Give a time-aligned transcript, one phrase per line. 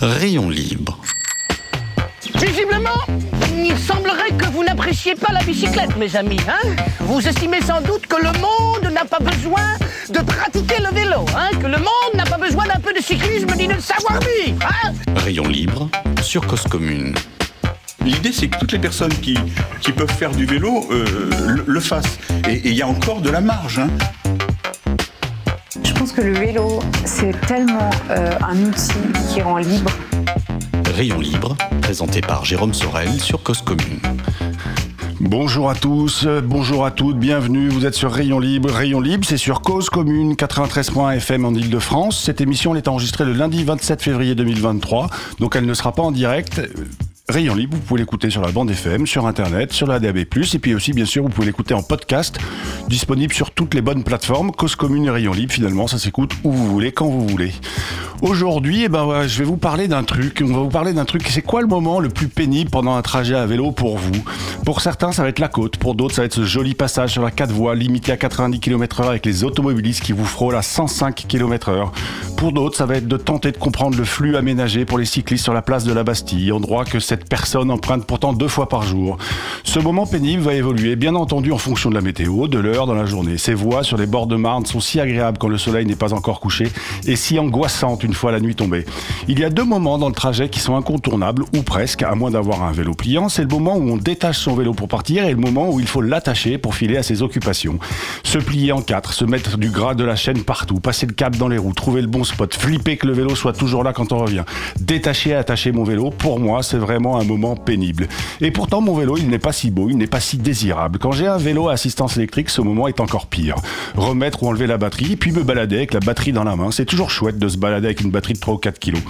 [0.00, 0.96] Rayon libre.
[2.36, 3.00] Visiblement,
[3.56, 6.38] il semblerait que vous n'appréciez pas la bicyclette, mes amis.
[6.48, 6.68] Hein
[7.00, 9.74] vous estimez sans doute que le monde n'a pas besoin
[10.10, 13.52] de pratiquer le vélo, hein que le monde n'a pas besoin d'un peu de cyclisme
[13.56, 14.58] ni de savoir-vivre.
[14.62, 15.88] Hein Rayon libre
[16.22, 17.14] sur Cause Commune.
[18.04, 19.36] L'idée, c'est que toutes les personnes qui,
[19.80, 22.18] qui peuvent faire du vélo euh, le, le fassent.
[22.48, 23.80] Et il y a encore de la marge.
[23.80, 23.88] Hein.
[25.98, 28.92] Je pense que le vélo, c'est tellement euh, un outil
[29.28, 29.90] qui rend libre.
[30.94, 33.98] Rayon libre, présenté par Jérôme Sorel sur Cause Commune.
[35.18, 37.68] Bonjour à tous, euh, bonjour à toutes, bienvenue.
[37.68, 38.70] Vous êtes sur Rayon Libre.
[38.70, 42.22] Rayon Libre, c'est sur Cause Commune 93.fm en Ile-de-France.
[42.22, 45.10] Cette émission elle est enregistrée le lundi 27 février 2023,
[45.40, 46.60] donc elle ne sera pas en direct.
[47.30, 50.24] Rayon Libre, vous pouvez l'écouter sur la bande FM, sur Internet, sur la DAB+, et
[50.24, 52.38] puis aussi, bien sûr, vous pouvez l'écouter en podcast,
[52.88, 54.50] disponible sur toutes les bonnes plateformes.
[54.50, 57.52] Cause Commune et Rayon Libre, finalement, ça s'écoute où vous voulez, quand vous voulez.
[58.22, 60.42] Aujourd'hui, eh ben, je vais vous parler d'un truc.
[60.42, 61.28] On va vous parler d'un truc.
[61.28, 64.24] C'est quoi le moment le plus pénible pendant un trajet à vélo pour vous?
[64.64, 65.76] Pour certains, ça va être la côte.
[65.76, 68.58] Pour d'autres, ça va être ce joli passage sur la 4 voies, limité à 90
[68.58, 71.90] km/h avec les automobilistes qui vous frôlent à 105 km/h.
[72.36, 75.44] Pour d'autres, ça va être de tenter de comprendre le flux aménagé pour les cyclistes
[75.44, 78.82] sur la place de la Bastille, endroit que cette personne emprunte pourtant deux fois par
[78.82, 79.16] jour.
[79.64, 82.94] Ce moment pénible va évoluer, bien entendu, en fonction de la météo, de l'heure dans
[82.94, 83.38] la journée.
[83.38, 86.14] Ces voies sur les bords de Marne sont si agréables quand le soleil n'est pas
[86.14, 86.68] encore couché
[87.06, 88.84] et si angoissantes une fois la nuit tombée.
[89.28, 92.30] Il y a deux moments dans le trajet qui sont incontournables, ou presque, à moins
[92.30, 93.28] d'avoir un vélo pliant.
[93.28, 95.86] C'est le moment où on détache son vélo pour partir et le moment où il
[95.86, 97.78] faut l'attacher pour filer à ses occupations.
[98.24, 101.36] Se plier en quatre, se mettre du gras de la chaîne partout, passer le cap
[101.36, 104.12] dans les roues, trouver le bon spot, flipper que le vélo soit toujours là quand
[104.12, 104.44] on revient.
[104.80, 108.08] Détacher et attacher mon vélo, pour moi, c'est vraiment un moment pénible.
[108.40, 110.98] Et pourtant, mon vélo, il n'est pas si beau, il n'est pas si désirable.
[110.98, 113.56] Quand j'ai un vélo à assistance électrique, ce moment est encore pire.
[113.96, 116.70] Remettre ou enlever la batterie, puis me balader avec la batterie dans la main.
[116.70, 119.00] C'est toujours chouette de se balader avec une batterie de 3 ou 4 kilos.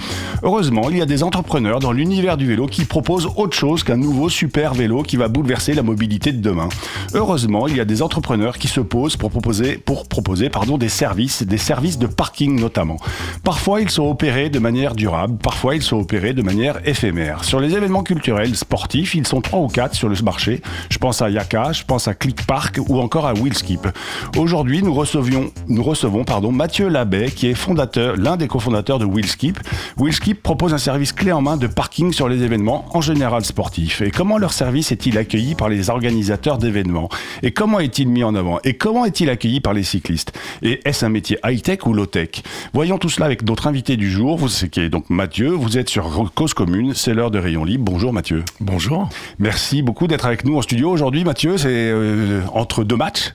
[0.42, 3.96] Heureusement, il y a des entrepreneurs dans l'univers du vélo qui proposent autre chose qu'un
[3.96, 6.68] nouveau super vélo qui va bouleverser la mobilité de demain.
[7.14, 10.88] Heureusement, il y a des entrepreneurs qui se posent pour proposer, pour proposer pardon, des
[10.88, 12.98] services, des services de parking notamment.
[13.44, 17.44] Parfois, ils sont opérés de manière durable, parfois, ils sont opérés de manière éphémère.
[17.44, 20.60] Sur les événements culturels, sportifs, ils sont trois ou quatre sur le marché.
[20.90, 23.88] Je pense à Yaka, je pense à Click Park ou encore à Willskip.
[24.36, 29.06] Aujourd'hui, nous recevions, nous recevons pardon, Mathieu Labbé, qui est fondateur, l'un des cofondateurs de
[29.06, 29.58] Willskip.
[29.96, 34.02] Willskip propose un service clé en main de parking sur les événements, en général sportifs.
[34.02, 37.08] Et comment leur service est-il accueilli par les organisateurs d'événements?
[37.42, 38.58] Et comment est-il mis en avant?
[38.64, 40.38] Et comment est-il accueilli par les cyclistes?
[40.62, 42.42] Et est-ce un métier high-tech ou low-tech?
[42.74, 44.38] Voyons tout cela avec notre invité du jour,
[44.70, 45.50] qui est donc Mathieu.
[45.50, 47.77] Vous êtes sur Cause Commune, c'est l'heure de Rayon Libre.
[47.78, 48.44] Bonjour Mathieu.
[48.60, 49.08] Bonjour.
[49.38, 51.56] Merci beaucoup d'être avec nous en studio aujourd'hui, Mathieu.
[51.58, 53.34] C'est euh, entre deux matchs.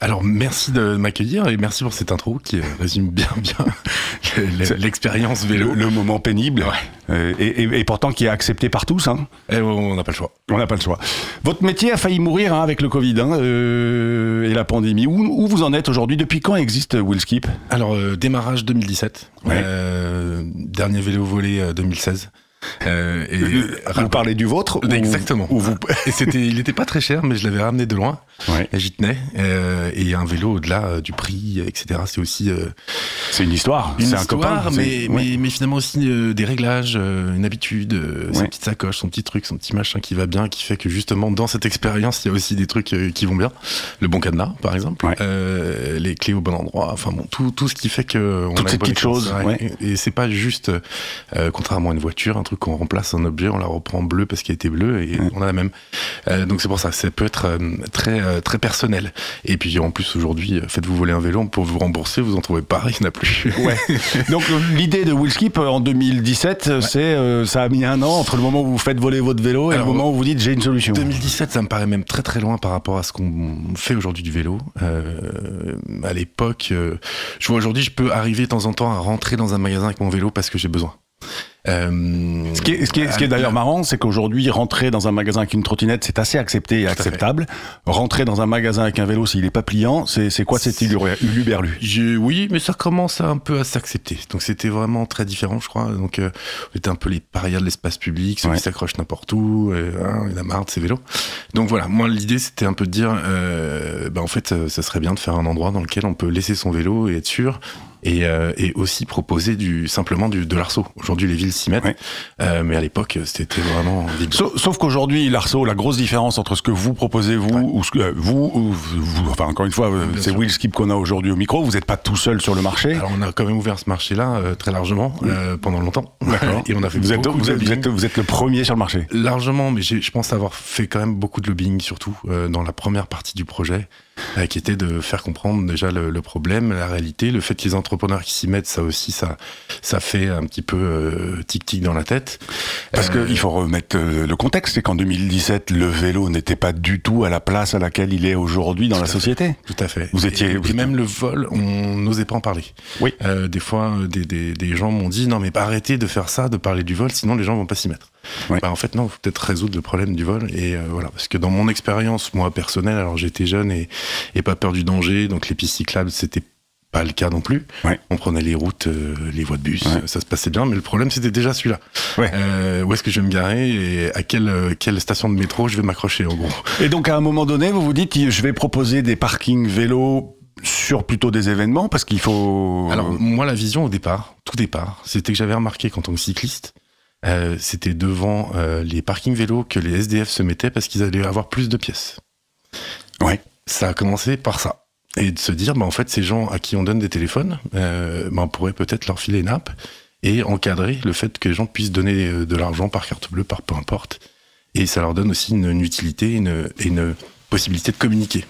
[0.00, 3.64] Alors merci de m'accueillir et merci pour cette intro qui résume bien bien
[4.78, 5.74] l'expérience vélo.
[5.74, 6.64] Le, le moment pénible.
[7.10, 9.06] Euh, et, et, et, pourtant qui est accepté par tous.
[9.08, 9.26] Hein.
[9.50, 10.32] Et on n'a pas le choix.
[10.50, 10.98] On n'a pas le choix.
[11.44, 15.06] Votre métier a failli mourir hein, avec le Covid hein, euh, et la pandémie.
[15.06, 16.16] Où, où vous en êtes aujourd'hui?
[16.16, 19.30] Depuis quand existe Willskip Alors euh, démarrage 2017.
[19.44, 19.62] Ouais.
[20.54, 22.30] dernier vélo volé 2016.
[22.86, 25.46] Euh, et vous parlez du vôtre Exactement.
[25.50, 25.74] Ou vous...
[26.06, 28.20] et c'était, il n'était pas très cher, mais je l'avais ramené de loin.
[28.48, 28.68] Ouais.
[28.72, 29.16] Et j'y tenais.
[29.38, 32.00] Euh, et un vélo au-delà euh, du prix, etc.
[32.06, 32.50] C'est aussi.
[32.50, 32.66] Euh,
[33.30, 33.94] c'est une histoire.
[33.98, 34.76] Une c'est histoire, un copain.
[34.76, 35.08] mais, ouais.
[35.08, 38.34] mais, mais, finalement aussi euh, des réglages, une habitude, Ouais.
[38.34, 40.88] sa petite sacoche, son petit truc, son petit machin qui va bien, qui fait que
[40.88, 43.52] justement dans cette expérience, il y a aussi des trucs qui vont bien.
[44.00, 45.06] Le bon cadenas, par exemple.
[45.98, 46.92] Les clés au bon endroit.
[46.92, 48.46] Enfin bon, tout, tout ce qui fait que.
[48.50, 49.32] On Toutes a ces petites choses.
[49.60, 50.70] Et, et c'est pas juste,
[51.52, 54.42] contrairement à une voiture, un truc qu'on remplace un objet, on la reprend bleue parce
[54.42, 55.30] qu'elle était bleue et Ouais.
[55.34, 55.70] on a la même.
[56.28, 57.58] Euh, donc c'est pour ça, ça peut être euh,
[57.92, 59.12] très euh, très personnel.
[59.44, 62.62] Et puis en plus aujourd'hui, faites-vous voler un vélo pour vous rembourser, vous en trouvez
[62.62, 63.46] pas, il n'y en a plus.
[63.64, 63.76] Ouais.
[64.30, 64.42] Donc
[64.76, 68.42] l'idée de Willskip en 2017, euh, c'est euh, ça a mis un an entre le
[68.42, 70.52] moment où vous faites voler votre vélo et Alors, le moment où vous dites j'ai
[70.52, 70.92] une solution.
[70.94, 74.22] 2017, ça me paraît même très très loin par rapport à ce qu'on fait aujourd'hui
[74.22, 74.58] du vélo.
[74.82, 75.74] Euh,
[76.04, 79.54] à l'époque, je vois aujourd'hui, je peux arriver de temps en temps à rentrer dans
[79.54, 80.94] un magasin avec mon vélo parce que j'ai besoin.
[81.68, 85.06] Euh, Ce qui est, ce qui est, ce est d'ailleurs marrant, c'est qu'aujourd'hui, rentrer dans
[85.06, 87.46] un magasin avec une trottinette, c'est assez accepté et acceptable.
[87.86, 90.80] Rentrer dans un magasin avec un vélo, s'il est pas pliant, c'est c'est quoi cet
[90.80, 94.18] uluberlu J'ai- Oui, mais ça commence un peu à s'accepter.
[94.30, 95.84] Donc c'était vraiment très différent, je crois.
[95.92, 96.30] Donc euh,
[96.74, 98.56] on était un peu les parias de l'espace public, ceux Ouais.
[98.56, 100.98] qui s'accrochent n'importe où, euh, hein, il a marre de ces vélos.
[101.54, 105.00] Donc voilà, moi l'idée c'était un peu de dire, euh, bah, en fait, ça serait
[105.00, 107.60] bien de faire un endroit dans lequel on peut laisser son vélo et être sûr
[108.02, 110.86] et, euh, et aussi proposer du simplement du, de l'arceau.
[110.96, 111.96] Aujourd'hui, les villes s'y mettent, Ouais.
[112.40, 114.06] euh, mais à l'époque, c'était vraiment.
[114.30, 117.90] Sauf, sauf qu'aujourd'hui, l'Arceau, la grosse différence entre ce que vous proposez, vous, ou ce
[117.90, 120.32] que euh, vous, ou vous, enfin encore une fois, euh, c'est.
[120.32, 121.62] Will Skip qu'on a aujourd'hui au micro.
[121.62, 122.94] Vous n'êtes pas tout seul sur le marché.
[122.94, 126.16] Alors, on a quand même ouvert ce marché-là euh, très largement euh, pendant longtemps.
[126.26, 126.62] D'accord.
[126.66, 127.72] Et on a fait vous êtes, vous, de êtes, vous, lobbying.
[127.72, 129.06] êtes, vous êtes le premier sur le marché.
[129.12, 132.72] Largement, mais je pense avoir fait quand même beaucoup de lobbying, surtout euh, dans la
[132.72, 133.88] première partie du projet,
[134.48, 137.74] qui était de faire comprendre déjà le, le problème, la réalité, le fait que les
[137.74, 139.36] entrepreneurs qui s'y mettent, ça aussi, ça,
[139.82, 142.38] ça fait un petit peu euh, tic-tic dans la tête.
[142.92, 146.72] Parce Euh, qu'il faut remettre euh, le contexte, c'est qu'en 2017, le vélo n'était pas
[146.72, 149.56] du tout à la place à laquelle il est aujourd'hui dans la société.
[149.66, 150.08] Tout à fait.
[150.12, 152.64] Vous étiez- Et, et même le vol, on n'osait pas en parler.
[153.00, 153.12] Oui.
[153.22, 156.28] Euh, des fois, euh, des, des, des gens m'ont dit non, mais arrêtez de faire
[156.28, 158.11] ça, de parler du vol, sinon les gens vont pas s'y mettre.
[158.50, 158.58] Oui.
[158.62, 160.48] Bah, en fait, non, faut peut-être résoudre le problème du vol.
[160.54, 163.88] Et euh, voilà, parce que dans mon expérience, moi personnelle, alors j'étais jeune et,
[164.34, 166.42] et pas peur du danger, donc les pistes cyclables, c'était
[166.90, 167.64] pas le cas non plus.
[167.84, 167.98] Ouais.
[168.10, 170.02] On prenait les routes, euh, les voies de bus, Ouais.
[170.06, 171.80] ça se passait bien, mais le problème c'était déjà celui-là.
[172.18, 172.30] Ouais.
[172.34, 175.68] Euh, où est-ce que je vais me garer et à quelle, quelle station de métro
[175.68, 176.50] je vais m'accrocher en gros.
[176.82, 180.36] Et donc à un moment donné, vous vous dites, je vais proposer des parkings vélos
[180.62, 182.88] sur plutôt des événements parce qu'il faut.
[182.92, 186.20] Alors moi la vision au départ, tout départ, c'était que j'avais remarqué qu'en tant que
[186.20, 186.74] cycliste,
[187.24, 191.24] euh, c'était devant euh, les parkings vélos que les SDF se mettaient parce qu'ils allaient
[191.24, 192.18] avoir plus de pièces.
[193.20, 193.40] Ouais.
[193.66, 194.86] Ça a commencé par ça.
[195.16, 197.58] Et de se dire, bah, en fait, ces gens à qui on donne des téléphones,
[197.74, 199.70] euh, bah, on pourrait peut-être leur filer une app
[200.22, 203.44] et encadrer le fait que les gens puissent donner euh, de l'argent par carte bleue,
[203.44, 204.20] par peu importe.
[204.74, 207.14] Et ça leur donne aussi une, une utilité une, une
[207.52, 208.44] possibilité de communiquer.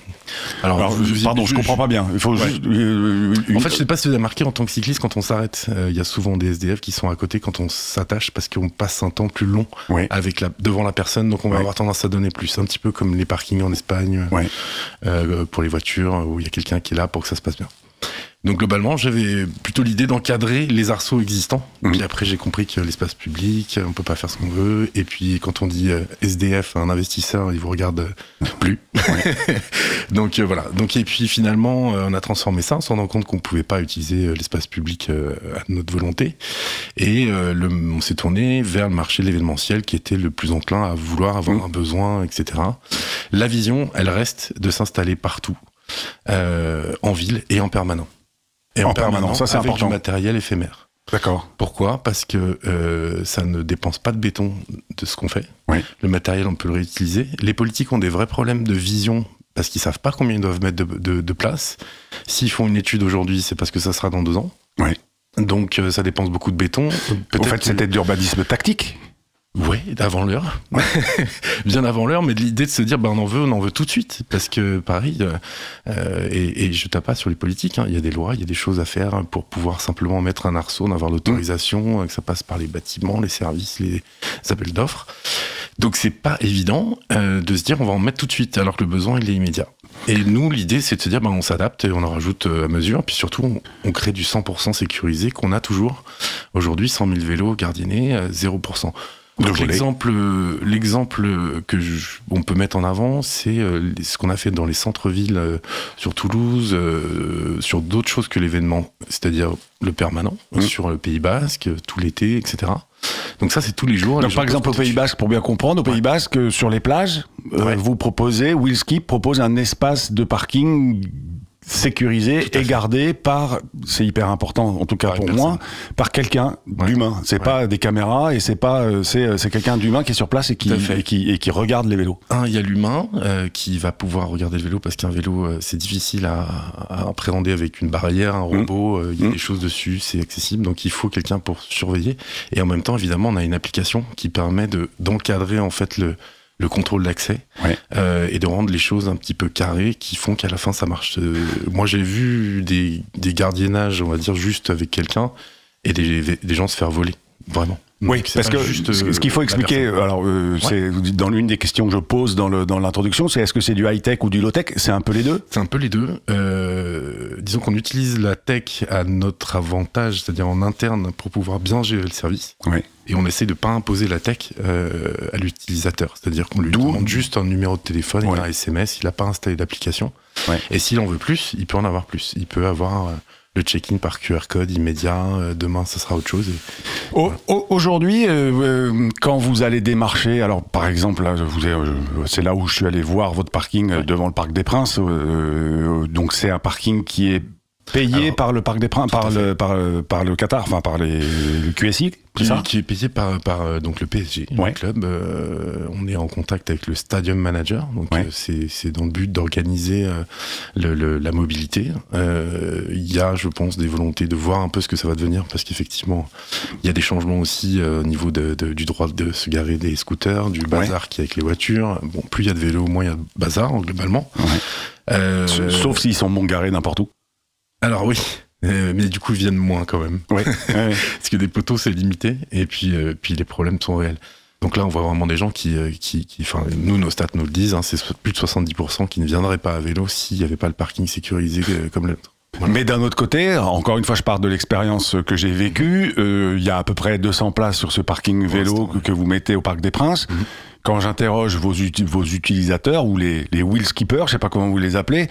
[0.63, 2.07] Alors, je- pardon, je, je- comprends pas bien.
[2.15, 2.49] Il faut Ouais.
[2.49, 2.65] juste.
[2.65, 5.01] euh, une- en fait, je sais pas si vous avez remarqué en tant que cycliste,
[5.01, 7.61] quand on s'arrête, euh, il y a souvent des SDF qui sont à côté quand
[7.61, 10.07] on s'attache parce qu'on passe un temps plus long Ouais.
[10.11, 11.61] avec la, devant la personne, donc on va Ouais.
[11.61, 12.57] avoir tendance à donner plus.
[12.59, 14.27] Un petit peu comme les parkings en Espagne
[15.05, 17.37] euh, pour les voitures où il y a quelqu'un qui est là pour que ça
[17.37, 17.69] se passe bien.
[18.45, 21.65] Donc globalement, j'avais plutôt l'idée d'encadrer les arceaux existants.
[21.83, 21.93] Mhm.
[21.93, 24.91] Puis après, j'ai compris que l'espace public, on peut pas faire ce qu'on veut.
[24.97, 28.81] Et puis quand on dit euh, SDF, un investisseur, il vous regarde euh, plus.
[30.11, 30.65] Donc euh, voilà.
[30.77, 33.81] Donc et puis finalement, on a transformé ça en se rendant compte qu'on pouvait pas
[33.81, 36.37] utiliser l'espace public à notre volonté.
[36.97, 40.53] Et euh, le, on s'est tourné vers le marché de l'événementiel qui était le plus
[40.53, 41.63] enclin à vouloir avoir Mhm.
[41.65, 42.61] un besoin, etc.
[43.31, 45.57] La vision, elle reste de s'installer partout,
[46.29, 48.09] euh, en ville et en permanent.
[48.77, 49.87] Et En permanent, ça, c'est avec important.
[49.87, 50.89] du matériel éphémère.
[51.11, 51.49] D'accord.
[51.59, 52.03] Pourquoi?
[52.03, 54.55] Parce que euh, ça ne dépense pas de béton
[54.97, 55.47] de ce qu'on fait.
[55.69, 55.79] Oui.
[56.01, 57.27] Le matériel, on peut le réutiliser.
[57.41, 59.25] Les politiques ont des vrais problèmes de vision
[59.55, 61.77] parce qu'ils savent pas combien ils doivent mettre de, de- de place.
[62.27, 64.51] S'ils font une étude aujourd'hui, c'est parce que ça sera dans deux ans.
[64.79, 64.93] Oui.
[65.37, 66.89] Donc euh, ça dépense beaucoup de béton.
[67.31, 68.99] Peut-être fait, c'était de l'urbanisme tactique.
[69.59, 70.61] Ouais, avant l'heure.
[71.67, 73.71] Bien avant l'heure, mais l'idée de se dire, ben, on en veut, on en veut
[73.71, 74.23] tout de suite.
[74.31, 75.35] Parce que, pareil, euh,
[75.89, 78.35] euh, et, et je tape pas sur les politiques, hein, il y a des lois,
[78.35, 82.01] il y a des choses à faire pour pouvoir simplement mettre un arceau, d'avoir l'autorisation,
[82.01, 84.03] euh, que ça passe par les bâtiments, les services, les
[84.49, 85.07] appels d'offres.
[85.79, 88.59] Donc c'est pas évident euh, de se dire, on va en mettre tout de suite,
[88.59, 89.69] alors que le besoin, il est immédiat.
[90.09, 92.67] Et nous, l'idée, c'est de se dire, ben, on s'adapte et on en rajoute euh,
[92.67, 93.03] à mesure.
[93.05, 96.05] Puis surtout, on, on crée du 100% sécurisé qu'on a toujours.
[96.55, 98.93] Aujourd'hui, 100 000 vélos gardiennés, euh, 0%.
[99.39, 99.67] Donc, voler.
[99.69, 100.13] L'exemple,
[100.65, 101.27] l'exemple
[101.67, 104.75] que je- on peut mettre en avant, c'est euh, ce qu'on a fait dans les
[104.75, 105.59] centres-villes euh,
[105.97, 110.61] sur Toulouse, euh, sur d'autres choses que l'événement, c'est-à-dire le permanent, Mmh.
[110.61, 112.73] sur le Pays Basque, tout l'été, etc.
[113.41, 114.21] Donc ça, c'est tous les jours.
[114.21, 116.79] Donc, par exemple, au Pays Basque, pour bien comprendre, au Pays Basque, euh, sur les
[116.81, 117.25] plages,
[117.55, 121.05] euh, vous proposez, Willskip propose un espace de parking
[121.73, 125.59] sécurisé et gardé par, c'est hyper important en tout cas Par pour moi,
[125.97, 126.87] par quelqu'un Ouais.
[126.87, 127.21] d'humain.
[127.25, 127.45] C'est Ouais.
[127.45, 130.29] pas des caméras et c'est pas, euh, c'est euh, c'est quelqu'un d'humain qui est sur
[130.29, 132.19] place et qui, et qui et qui regarde les vélos.
[132.31, 135.45] Un, il y a l'humain euh, qui va pouvoir regarder le vélo parce qu'un vélo,
[135.47, 136.47] euh, c'est difficile à,
[136.91, 139.33] à appréhender avec une barrière, un robot, euh, il y a Mm.
[139.33, 142.17] des choses dessus, c'est accessible, donc il faut quelqu'un pour surveiller.
[142.53, 145.97] Et en même temps, évidemment, on a une application qui permet de d'encadrer en fait
[145.99, 146.17] le
[146.63, 147.77] le contrôle d'accès Ouais.
[147.97, 150.73] euh, et de rendre les choses un petit peu carrées qui font qu'à la fin
[150.73, 151.19] ça marche.
[151.19, 151.35] Euh,
[151.71, 155.31] moi j'ai vu des, des gardiennages, on va dire juste avec quelqu'un
[155.85, 157.15] et des, des gens se faire voler,
[157.49, 157.79] vraiment.
[158.03, 161.47] Oui, parce que juste, ce euh, ce qu'il faut expliquer, alors euh, c'est dans l'une
[161.47, 164.31] des questions que je pose dans l'introduction, c'est est-ce que c'est du high tech ou
[164.31, 165.41] du low tech C'est un peu les deux.
[165.51, 166.19] C'est un peu les deux.
[166.29, 171.83] Euh, disons qu'on utilise la tech à notre avantage, c'est-à-dire en interne, pour pouvoir bien
[171.83, 172.57] gérer le service.
[172.67, 172.79] Oui.
[173.09, 176.15] Et on essaie de pas imposer la tech euh, à l'utilisateur.
[176.21, 178.39] C'est-à-dire qu'on lui demande juste un numéro de téléphone, Ouais.
[178.39, 180.13] un SMS, il n'a pas installé d'application.
[180.49, 180.59] Ouais.
[180.71, 182.33] Et s'il en veut plus, il peut en avoir plus.
[182.37, 183.11] Il peut avoir
[183.55, 185.25] le check-in par QR code immédiat.
[185.37, 186.51] euh, demain, ça sera autre chose.
[187.69, 191.23] Aujourd'hui, euh, euh, quand vous allez démarcher, alors par exemple,
[192.27, 194.99] c'est là où je suis allé voir votre parking devant le Parc des Princes.
[194.99, 197.43] euh, donc c'est un parking qui est
[197.93, 200.63] Payé Alors, par le Parc des Princes, à par le, par, le- par le Qatar,
[200.63, 204.01] enfin par les, le QSI, c'est qui, ça qui est payé par, par euh, donc
[204.01, 204.69] le PSG, Ouais.
[204.71, 205.05] le club.
[205.05, 208.27] Euh, on est en contact avec le stadium manager, donc Ouais.
[208.49, 211.89] euh, c'est dans le but d'organiser euh, la mobilité.
[212.15, 215.09] Euh, Il y a, je pense, des volontés de voir un peu ce que ça
[215.09, 216.29] va devenir, parce qu'effectivement,
[216.83, 219.51] il y a des changements aussi euh, au niveau de, de- du droit de se
[219.51, 221.99] garer des scooters, du bazar qui est avec les voitures.
[222.05, 224.31] Bon, plus il y a de vélos, moins il y a de bazar, globalement.
[224.39, 224.45] Ouais.
[225.11, 227.09] Euh, Sauf s'ils sont bon garés n'importe où.
[227.83, 228.19] Alors oui,
[228.65, 230.21] euh, mais du coup, ils viennent moins quand même.
[230.31, 230.45] Ouais.
[230.47, 230.95] ouais.
[231.19, 234.19] Parce que des poteaux, c'est limité, et puis, euh, puis les problèmes sont réels.
[234.61, 237.27] Donc là, on voit vraiment des gens qui, euh, qui, qui enfin, nous, nos stats
[237.35, 240.39] nous le disent, hein, c'est plus de 70% qui ne viendraient pas à vélo s'il
[240.39, 241.63] n'y avait pas le parking sécurisé
[241.93, 242.33] comme le nôtre.
[242.59, 242.73] Voilà.
[242.75, 246.15] Mais d'un autre côté, encore une fois, je pars de l'expérience que j'ai vécue.
[246.19, 249.25] euh, Il y a à peu près 200 places sur ce parking vélo que, vous
[249.27, 250.29] mettez au Parc des Princes.
[250.29, 250.45] Mhm.
[250.85, 251.73] Quand j'interroge vos,
[252.05, 255.29] vos utilisateurs ou les, les wheel skippers, je sais pas comment vous les appelez,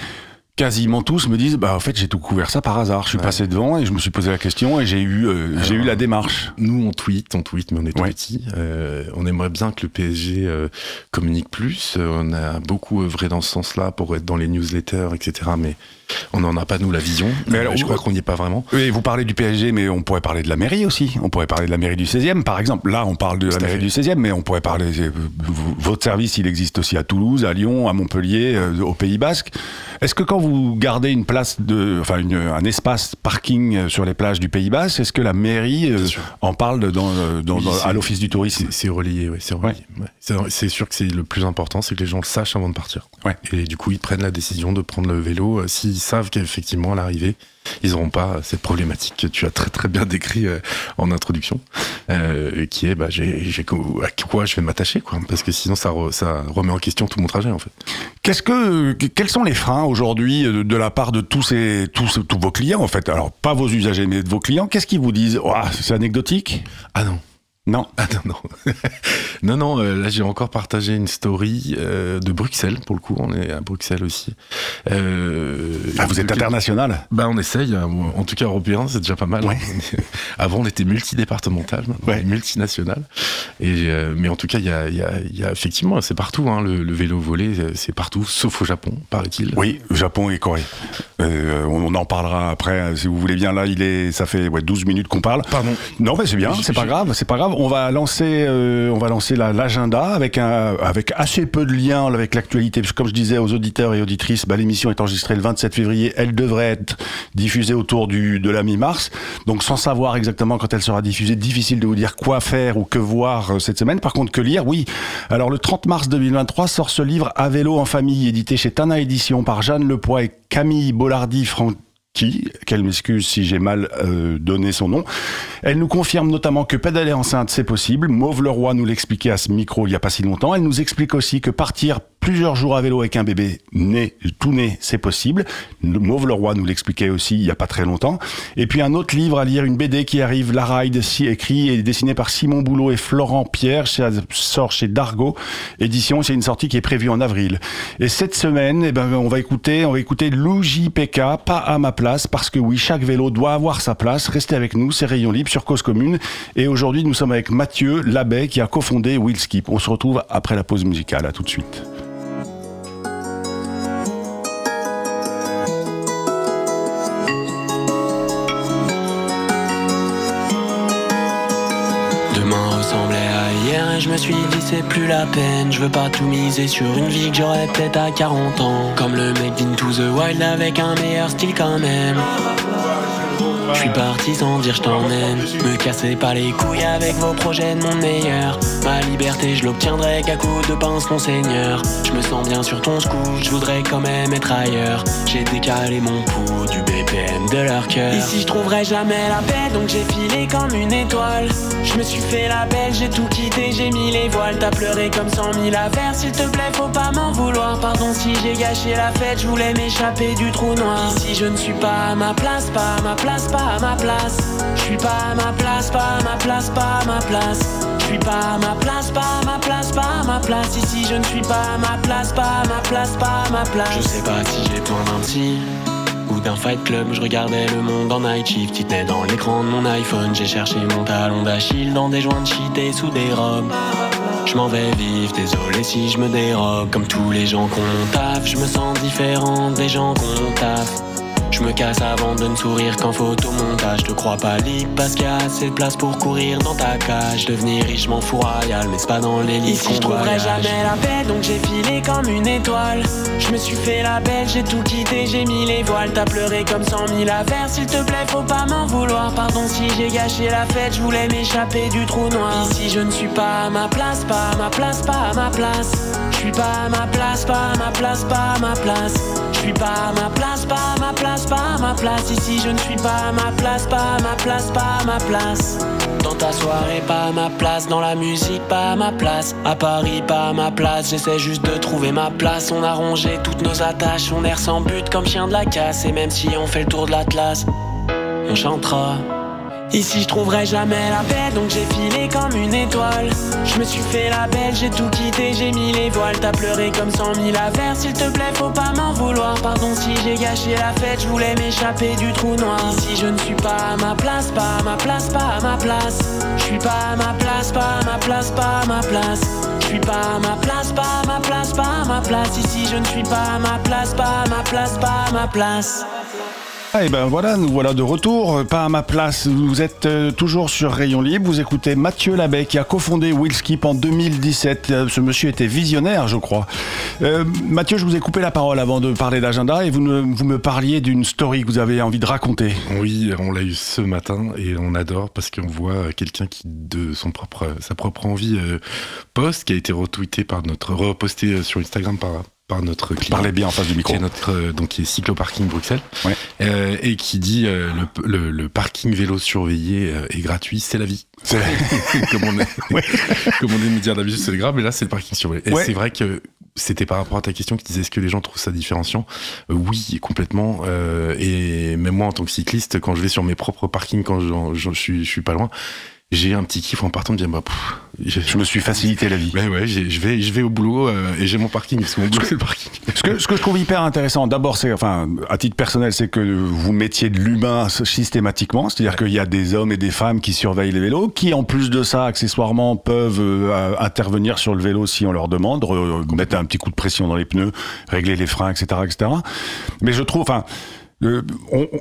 [0.55, 3.03] quasiment tous me disent bah en fait j'ai tout couvert ça par hasard.
[3.03, 3.24] Je suis Ouais.
[3.24, 5.81] passé devant et je me suis posé la question et j'ai eu euh, j'ai eu
[5.84, 6.51] la démarche.
[6.58, 8.10] Nous, on tweet, on tweet, mais on est tout Ouais.
[8.10, 8.43] petit.
[8.55, 10.67] Euh, on aimerait bien que le PSG euh,
[11.12, 11.96] communique plus.
[11.98, 15.51] Euh, on a beaucoup œuvré dans ce sens-là pour être dans les newsletters, etc.
[15.58, 15.75] Mais
[16.33, 17.27] on n'en a pas, nous, la vision.
[17.47, 18.65] Mais Euh, alors, je crois qu'on n'y est pas vraiment.
[18.73, 21.15] Oui, vous parlez du PSG, mais on pourrait parler de la mairie aussi.
[21.21, 22.89] On pourrait parler de la mairie du 16e, par exemple.
[22.91, 23.79] Là, on parle de la mairie fait.
[23.79, 24.85] du 16e, mais on pourrait parler.
[24.99, 25.11] euh,
[25.79, 29.51] Votre service, il existe aussi à Toulouse, à Lyon, à Montpellier, euh, au Pays Basque.
[30.01, 34.13] Est-ce que quand vous gardez une place de, enfin, une- un espace parking sur les
[34.13, 35.91] plages du Pays Basque, est-ce que la mairie
[36.41, 37.11] en parle dans,
[37.43, 39.79] dans- Oui, dans- c'est- à l'office du tourisme C'est relayé, ouais, c'est relayé.
[39.99, 40.07] ouais.
[40.19, 42.69] C'est- C'est sûr que c'est le plus important, c'est que les gens le sachent avant
[42.69, 43.09] de partir.
[43.25, 43.35] Ouais.
[43.53, 46.96] Et du coup, ils prennent la décision de prendre le vélo s'ils savent qu'effectivement, à
[46.96, 47.36] l'arrivée,
[47.84, 50.60] ils n'auront pas cette problématique que tu as très très bien décrit euh,
[50.98, 51.62] en introduction,
[52.10, 53.50] euh, qui est bah, j'ai,
[54.03, 57.05] à quoi je vais m'attacher, quoi, parce que sinon ça, re- ça remet en question
[57.05, 57.70] tout mon trajet en fait.
[58.24, 61.88] Qu'est-ce que, quels sont les freins aujourd'hui euh, de, de la part de tous ces,
[61.93, 63.08] tous, tous vos clients en fait?
[63.10, 64.67] Alors pas vos usagers, mais de vos clients.
[64.67, 65.38] Qu'est-ce qu'ils vous disent?
[65.38, 66.63] Ouah, C'est anecdotique?
[66.93, 67.20] Ah non.
[67.67, 67.85] Non.
[67.97, 68.73] Ah non, non.
[69.43, 73.15] non, non, euh, là j'ai encore partagé une story euh, de Bruxelles, pour le coup,
[73.19, 74.33] on est à Bruxelles aussi.
[74.89, 77.05] Euh, Ah, vous êtes international.
[77.11, 77.87] Bah on essaye, hein.
[78.15, 79.45] en tout cas européen, c'est déjà pas mal.
[79.45, 79.59] Ouais.
[80.39, 82.23] Avant on était multidépartemental, maintenant Ouais.
[82.23, 83.03] multinational.
[83.59, 86.01] Et mais en tout cas il y a, il y a- il y a effectivement
[86.01, 89.53] c'est partout, hein, le, le vélo volé c'est partout, sauf au Japon, paraît-il.
[89.55, 90.63] Oui, Japon et Corée.
[91.21, 93.51] Euh, on en parlera après, si vous voulez bien.
[93.53, 95.41] Là, il est, ça fait ouais, 12 minutes qu'on parle.
[95.49, 95.69] Pardon.
[95.99, 97.53] Non, mais c'est bien, c'est pas grave, c'est pas grave.
[97.57, 101.73] On va lancer, euh, on va lancer la- l'agenda avec un, avec assez peu de
[101.73, 105.41] liens avec l'actualité, comme je disais aux auditeurs et auditrices, bah, l'émission est enregistrée le
[105.41, 106.13] 27 février.
[106.17, 106.97] Elle devrait être
[107.35, 109.11] diffusée autour du de la mi-mars.
[109.45, 112.83] Donc, sans savoir exactement quand elle sera diffusée, difficile de vous dire quoi faire ou
[112.83, 113.99] que voir euh, cette semaine.
[113.99, 114.85] Par contre, que lire, oui.
[115.29, 118.99] Alors, le 30 mars 2023 sort ce livre À vélo en famille, édité chez Tana
[118.99, 121.75] Édition par Jeanne Lepoix et Camille Bollardi-Franck
[122.13, 125.03] qui, qu'elle m'excuse si j'ai mal euh, donné son nom.
[125.61, 128.07] Elle nous confirme notamment que pédaler enceinte, c'est possible.
[128.07, 130.55] Mauve Leroy nous l'expliquait à ce micro il y a pas si longtemps.
[130.55, 134.53] Elle nous explique aussi que partir plusieurs jours à vélo avec un bébé né, tout
[134.53, 135.43] né, c'est possible.
[135.81, 138.19] Mauve Leroy nous l'expliquait aussi il y a pas très longtemps.
[138.55, 141.69] Et puis un autre livre à lire, une BD qui arrive, La Ride, si écrit
[141.69, 145.35] et dessiné par Simon Boulot et Florent Pierre, ça sort chez Dargo
[145.79, 146.21] Édition.
[146.21, 147.59] C'est une sortie qui est prévue en avril.
[147.99, 151.79] Et cette semaine, eh ben, on va écouter, on va écouter Lou JPK, pas à
[151.79, 154.27] ma place, parce que oui, chaque vélo doit avoir sa place.
[154.27, 156.19] Restez avec nous, c'est Rayon Libre sur Cause Commune.
[156.55, 159.69] Et aujourd'hui, nous sommes avec Mathieu Labbé, qui a cofondé Wheelskip.
[159.69, 161.25] On se retrouve après la pause musicale.
[161.25, 161.81] À tout de suite.
[174.29, 175.71] Dit c'est plus la peine.
[175.71, 178.91] Je veux pas tout miser sur une vie que j'aurais peut-être à 40 ans.
[178.95, 182.17] Comme le mec d'Into the Wild avec un meilleur style quand même.
[183.73, 185.37] Je suis parti sans dire je t'emmène.
[185.37, 188.59] Me cassez pas les couilles avec vos projets de mon meilleur.
[188.83, 191.81] Ma liberté, je l'obtiendrai qu'à coup de pince, mon seigneur.
[192.03, 195.03] Je me sens bien sur ton scoot, je voudrais quand même être ailleurs.
[195.25, 198.13] J'ai décalé mon pouls du BPM de leur cœur.
[198.13, 201.49] Ici, je trouverai jamais la paix, donc j'ai filé comme une étoile.
[201.83, 204.57] Je me suis fait la belle, j'ai tout quitté, j'ai mis les voiles.
[204.59, 207.79] T'as pleuré comme cent mille affaires, s'il te plaît, faut pas m'en vouloir.
[207.79, 211.13] Pardon si j'ai gâché la fête, je voulais m'échapper du trou noir.
[211.17, 213.95] Ici, je ne suis pas à ma place, pas à ma place, pas à ma
[213.95, 214.37] place.
[214.75, 217.59] Je suis pas à ma place, pas à ma place, pas à ma place.
[217.99, 220.77] Je suis pas à ma place, pas à ma place, pas à ma place.
[220.77, 223.63] Ici, je ne suis pas à ma place, pas à ma place, pas à ma
[223.63, 223.97] place.
[223.97, 225.57] Je sais pas si j'ai besoin d'un petit
[226.43, 228.79] d'un fight club, je regardais le monde en night shift.
[228.79, 230.33] Il dans l'écran de mon iPhone.
[230.33, 233.71] J'ai cherché mon talon d'Achille dans des joints de shit et sous des robes.
[234.45, 236.89] Je m'en vais vivre, désolé si je me dérobe.
[236.89, 241.10] Comme tous les gens qu'on taf, je me sens différent des gens qu'on taf.
[241.61, 244.01] Je me casse avant de ne sourire qu'en photomontage.
[244.03, 246.97] Te crois pas libre parce qu'il y a assez de place pour courir dans ta
[246.97, 247.45] cage.
[247.45, 249.73] Devenir riche, m'en fous royal, mais c'est pas dans les lits.
[249.73, 253.03] Ici, je trouverai jamais la paix, donc j'ai filé comme une étoile.
[253.37, 256.11] Je me suis fait la belle, j'ai tout quitté, j'ai mis les voiles.
[256.13, 259.31] T'as pleuré comme cent mille affaires, s'il te plaît, faut pas m'en vouloir.
[259.35, 262.69] Pardon si j'ai gâché la fête, je voulais m'échapper du trou noir.
[262.71, 265.51] Ici, je ne suis pas à ma place, pas à ma place, pas à ma
[265.51, 265.91] place.
[266.41, 269.13] Suis pas à ma place, pas à ma place, pas à ma place.
[269.53, 272.31] Je suis pas à ma place, pas à ma place, pas à ma place.
[272.31, 275.19] Ici, je ne suis pas à ma place, pas à ma place, pas à ma
[275.19, 275.77] place.
[276.24, 277.88] Dans ta soirée, pas à ma place.
[277.88, 279.55] Dans la musique, pas à ma place.
[279.65, 281.12] À Paris, pas à ma place.
[281.12, 282.71] J'essaie juste de trouver ma place.
[282.71, 284.31] On a rongé toutes nos attaches.
[284.36, 286.05] On erre sans but comme chien de la casse.
[286.05, 287.67] Et même si on fait le tour de l'Atlas,
[288.50, 289.17] on chantera.
[289.93, 293.29] Ici je trouverai jamais la paix donc j'ai filé comme une étoile
[293.65, 296.91] Je me suis fait la belle, j'ai tout quitté, j'ai mis les voiles T'as pleuré
[296.98, 300.75] comme cent mille affaires, s'il te plaît faut pas m'en vouloir Pardon si j'ai gâché
[300.75, 304.15] la fête, je voulais m'échapper du trou noir Ici je ne suis pas à ma
[304.15, 306.19] place, pas à ma place, pas à ma place
[306.57, 309.41] Je suis pas à ma place, pas à ma place, pas à ma place
[309.81, 312.88] Je suis pas à ma place, pas à ma place, pas à ma place Ici
[312.89, 316.05] je ne suis pas à ma place, pas à ma place, pas à ma place
[316.93, 319.48] Ah, et ben voilà, nous voilà de retour, pas à ma place.
[319.48, 321.45] Vous êtes euh, toujours sur Rayon Libre.
[321.45, 324.89] Vous écoutez Mathieu Labbé qui a cofondé Willskip en 2017.
[324.89, 326.67] Euh, ce monsieur était visionnaire, je crois.
[327.21, 330.57] Euh, Mathieu, je vous ai coupé la parole avant de parler d'agenda et vous, me
[330.57, 332.74] parliez d'une story que vous avez envie de raconter.
[333.00, 337.13] Oui, on l'a eu ce matin et on adore parce qu'on voit quelqu'un qui, de
[337.13, 338.60] son propre, sa propre envie,
[339.33, 343.35] poste, qui a été retweeté par notre, reposté sur Instagram par, par notre client.
[343.35, 344.13] Parlez bien en face du micro.
[344.13, 345.99] Qui est notre, euh, donc qui est Cycloparking Bruxelles.
[346.23, 346.35] Ouais.
[346.61, 347.91] Euh, et qui dit euh,
[348.23, 351.25] le, le, le parking vélo surveillé et gratuit, c'est la vie.
[351.43, 351.59] C'est-
[352.31, 352.67] comme on est,
[353.59, 355.63] comme on aime dire d'habitude, c'est grave, mais là c'est le parking surveillé.
[355.69, 355.83] Et Ouais.
[355.83, 356.41] c'est vrai que
[356.77, 359.25] c'était par rapport à ta question qui disait est-ce que les gens trouvent ça différenciant?
[359.69, 360.83] Euh, Oui, complètement.
[361.37, 364.39] Et même moi en tant que cycliste, quand je vais sur mes propres parkings, quand
[364.73, 365.69] je suis, je suis pas loin,
[366.31, 369.35] j'ai un petit kiff en partant de dire bah, pff, Je me suis facilité la
[369.35, 369.51] vie.
[369.53, 372.43] Ouais, ouais, je vais, je vais au boulot euh, et j'ai mon parking mon boulot
[372.45, 372.89] c'est le parking.
[373.15, 376.29] Ce que, ce que je trouve hyper intéressant, d'abord, c'est, enfin, à titre personnel, c'est
[376.29, 380.39] que vous mettiez de l'humain systématiquement, c'est-à-dire qu'il y a des hommes et des femmes
[380.39, 384.81] qui surveillent les vélos, qui en plus de ça, accessoirement, peuvent euh, intervenir sur le
[384.81, 387.72] vélo si on leur demande, re- mettre un petit coup de pression dans les pneus,
[388.07, 389.31] régler les freins, etc., etc.
[390.01, 390.63] Mais je trouve, enfin,
[391.24, 391.41] euh,
[391.72, 392.00] on- on-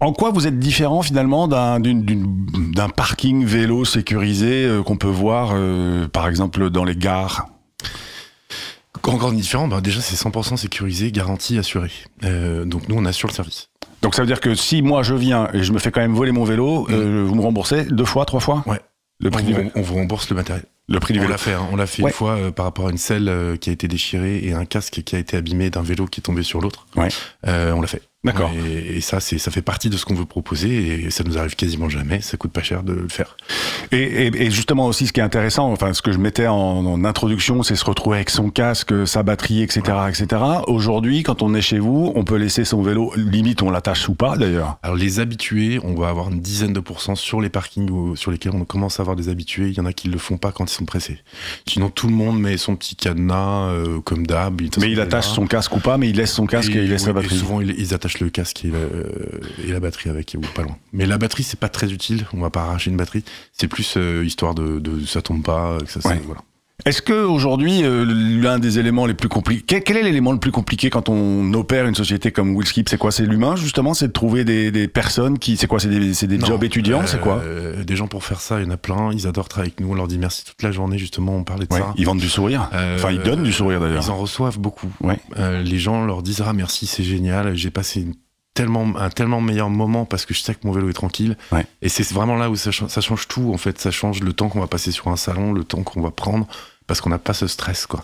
[0.00, 6.06] en quoi vous êtes différent finalement d'un parking vélo sécurisé euh, qu'on peut voir, euh,
[6.08, 7.48] par exemple, dans les gares?
[9.02, 11.90] Grand, grand différent, bah, déjà c'est 100% sécurisé, garanti, assuré.
[12.24, 13.68] Euh, donc nous on assure le service.
[14.02, 16.14] Donc ça veut dire que si moi je viens et je me fais quand même
[16.14, 18.64] voler mon vélo, euh, vous me remboursez deux fois, trois fois?
[18.66, 18.80] Ouais.
[19.20, 19.70] Le On, prix du vous- vélo.
[19.76, 20.64] on vous rembourse le matériel.
[20.88, 21.32] Le prix du On vélo.
[21.32, 21.66] l'a fait, hein.
[21.72, 22.10] on l'a fait Ouais.
[22.10, 24.64] une fois euh, par rapport à une selle euh, qui a été déchirée et un
[24.64, 26.86] casque qui a été abîmé d'un vélo qui est tombé sur l'autre.
[26.94, 27.08] Ouais.
[27.48, 28.02] Euh, on l'a fait.
[28.24, 28.50] D'accord.
[28.66, 31.38] Et, et ça, c'est, ça fait partie de ce qu'on veut proposer et ça nous
[31.38, 32.20] arrive quasiment jamais.
[32.20, 33.36] Ça coûte pas cher de le faire.
[33.92, 36.56] Et, et- et justement aussi, ce qui est intéressant, enfin ce que je mettais en,
[36.56, 40.42] en introduction, c'est se retrouver avec son casque, sa batterie, etc., etc.
[40.66, 44.14] Aujourd'hui, quand on est chez vous, on peut laisser son vélo, limite on l'attache ou
[44.16, 44.78] pas d'ailleurs.
[44.82, 48.32] Alors les habitués, on va avoir une dizaine de pourcents sur les parkings où- sur
[48.32, 49.68] lesquels on commence à avoir des habitués.
[49.68, 51.18] Il y en a qui le font pas quand ils sont pressés.
[51.66, 54.60] Sinon tout le monde met son petit cadenas euh, comme d'hab.
[54.80, 57.02] Mais il attache son casque ou pas, mais il laisse son casque et, il laisse
[57.02, 57.36] oui, la batterie.
[57.38, 60.76] souvent, ils, ils attachent le casque et, le- et la batterie avec, ou pas loin.
[60.92, 62.26] Mais la batterie, c'est pas très utile.
[62.32, 63.24] On va pas arracher une batterie.
[63.52, 66.20] C'est plus euh, histoire de, de ça tombe pas, que ça, ça- Ouais.
[66.24, 66.40] voilà.
[66.84, 70.52] Est-ce que aujourd'hui, euh, l'un des éléments les plus compliqués, quel, est l'élément le plus
[70.52, 73.10] compliqué quand on opère une société comme Willskip C'est quoi?
[73.10, 73.94] C'est l'humain justement?
[73.94, 75.80] C'est de trouver des, des personnes qui, c'est quoi?
[75.80, 77.40] C'est des, des Non, jobs étudiants C'est quoi?
[77.44, 79.10] Euh, Des gens pour faire ça, il y en a plein.
[79.12, 79.90] Ils adorent travailler avec nous.
[79.90, 80.98] On leur dit merci toute la journée.
[80.98, 81.94] Justement, on parlait de Ouais, ça.
[81.96, 82.68] Ils vendent du sourire.
[82.74, 84.04] Euh, Enfin, ils donnent du sourire d'ailleurs.
[84.06, 84.90] Ils en reçoivent beaucoup.
[85.00, 85.18] Ouais.
[85.38, 88.14] Euh, les gens leur disent ah merci c'est génial j'ai passé une
[88.56, 91.64] tellement un tellement meilleur moment parce que je sais que mon vélo est tranquille Ouais.
[91.82, 94.32] et c'est vraiment là où ça, cha- ça change tout en fait ça change le
[94.32, 96.46] temps qu'on va passer sur un salon le temps qu'on va prendre
[96.88, 98.02] parce qu'on n'a pas ce stress quoi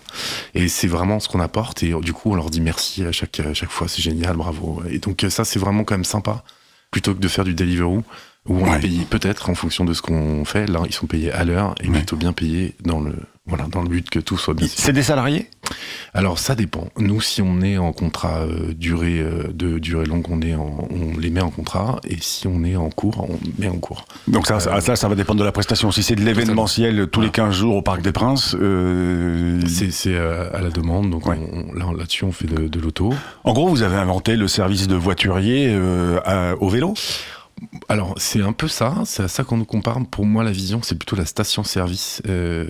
[0.53, 3.39] et c'est vraiment ce qu'on apporte et du coup on leur dit merci à chaque
[3.39, 6.43] à chaque fois c'est génial bravo et donc euh, ça c'est vraiment quand même sympa
[6.91, 8.03] plutôt que de faire du Deliveroo
[8.47, 8.77] où on Ouais.
[8.77, 11.75] est payé peut-être en fonction de ce qu'on fait là ils sont payés à l'heure
[11.81, 11.93] et Ouais.
[11.97, 15.03] plutôt bien payés dans le voilà dans le but que tout soit bien C'est des
[15.03, 15.49] salariés?
[16.13, 16.87] Alors ça dépend.
[16.97, 20.87] Nous, si on est en contrat euh, durée euh, de durée longue, on est en-
[20.89, 24.05] on les met en contrat, et si on est en cours, on met en cours.
[24.29, 25.91] Donc ça, ça, ça, ça va dépendre de la prestation.
[25.91, 30.15] Si c'est de l'événementiel tous les 15 jours au Parc des Princes, euh, C'est c'est,
[30.15, 31.37] euh, à la demande, donc Ouais.
[31.51, 33.13] on- là là-dessus on fait de, de l'auto.
[33.43, 36.93] en gros, vous avez inventé le service de voiturier euh, à- au vélo?
[37.89, 39.97] Alors, c'est un peu ça, c'est à ça qu'on nous compare.
[40.09, 42.65] Pour moi, la vision, c'est plutôt la station-service euh,